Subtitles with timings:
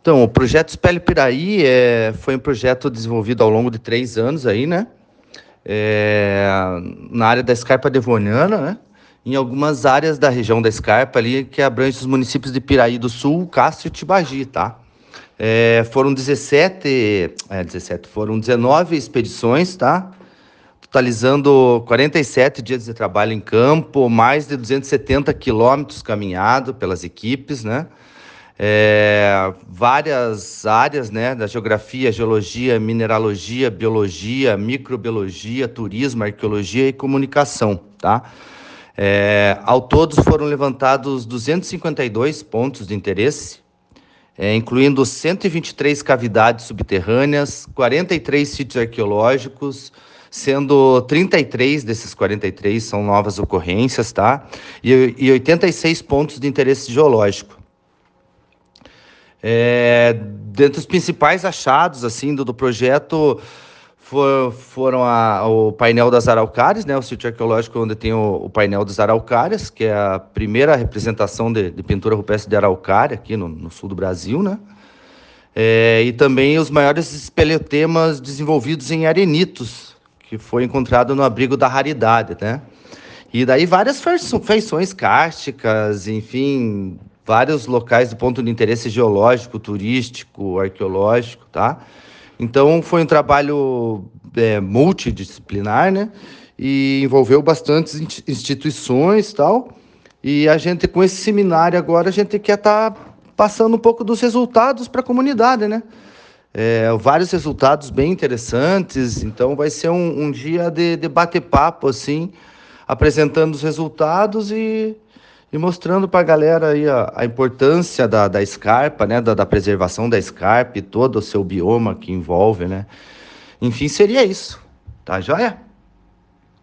[0.00, 4.46] Então, o projeto Espelho Piraí é, foi um projeto desenvolvido ao longo de três anos
[4.46, 4.86] aí, né?
[5.64, 6.48] É,
[7.10, 8.78] na área da Escarpa Devoniana, né?
[9.26, 13.08] Em algumas áreas da região da Escarpa ali, que abrange os municípios de Piraí do
[13.08, 14.78] Sul, Castro e Tibagi, tá?
[15.38, 20.10] É, foram 17, é, 17, foram 19 expedições, tá?
[20.80, 27.86] Totalizando 47 dias de trabalho em campo, mais de 270 quilômetros caminhado pelas equipes, né?
[28.58, 37.80] É, várias áreas né, da geografia, geologia, mineralogia, biologia, microbiologia, turismo, arqueologia e comunicação.
[37.98, 38.24] Tá?
[38.96, 43.60] É, ao todo foram levantados 252 pontos de interesse,
[44.36, 49.92] é, incluindo 123 cavidades subterrâneas, 43 sítios arqueológicos,
[50.30, 54.46] sendo 33 desses 43 são novas ocorrências, tá?
[54.82, 57.57] E, e 86 pontos de interesse geológico.
[59.42, 60.16] É,
[60.58, 63.40] dentre os principais achados assim do, do projeto
[64.08, 68.50] for, foram a, o painel das araucárias, né, o sítio arqueológico onde tem o, o,
[68.50, 73.36] painel das araucárias, que é a primeira representação de, de pintura rupestre de araucária aqui
[73.36, 74.58] no, no sul do Brasil, né?
[75.54, 81.68] É, e também os maiores espeleotemas desenvolvidos em arenitos, que foi encontrado no abrigo da
[81.68, 82.62] raridade, né?
[83.32, 84.02] E daí várias
[84.42, 91.80] feições cársticas, enfim, vários locais do ponto de interesse geológico, turístico, arqueológico, tá?
[92.40, 96.10] Então foi um trabalho é, multidisciplinar, né?
[96.58, 99.68] E envolveu bastantes instituições tal.
[100.24, 103.00] E a gente, com esse seminário agora, a gente quer estar tá
[103.36, 105.82] passando um pouco dos resultados para a comunidade, né?
[106.54, 109.22] É, vários resultados bem interessantes.
[109.22, 112.32] Então vai ser um, um dia de, de bater-papo, assim,
[112.86, 114.96] apresentando os resultados e
[115.52, 119.46] e mostrando para a galera aí a, a, importância da, da escarpa, né, da, da
[119.46, 122.86] preservação da escarpa e todo o seu bioma que envolve, né.
[123.60, 124.60] Enfim, seria isso,
[125.04, 125.67] tá joia?